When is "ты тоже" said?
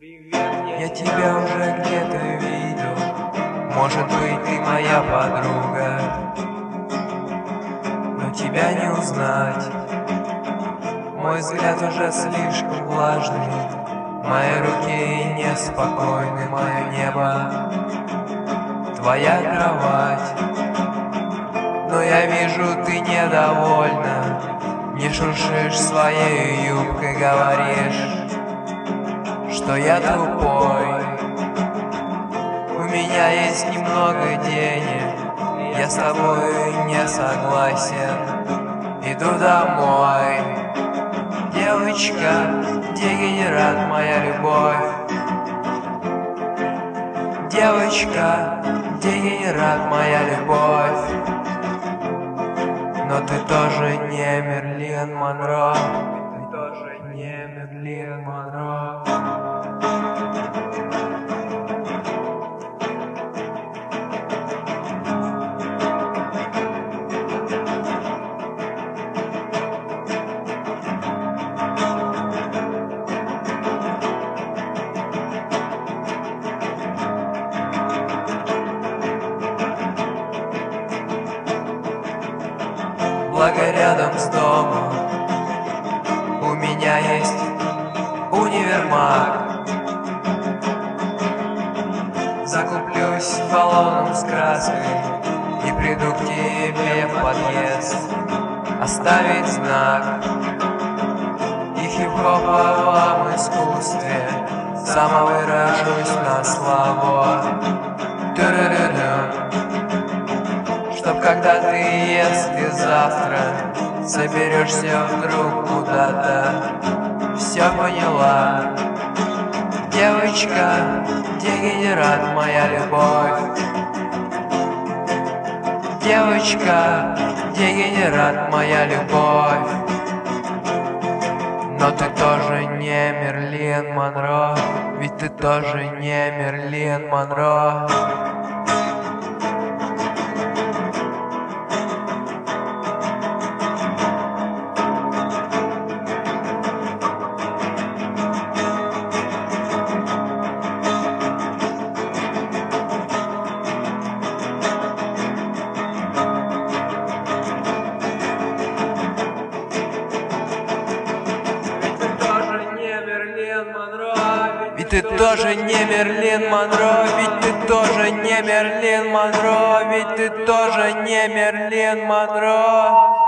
53.20-53.98, 55.74-57.00, 131.92-132.64, 135.16-135.84, 164.90-165.56, 167.40-168.10, 170.16-170.92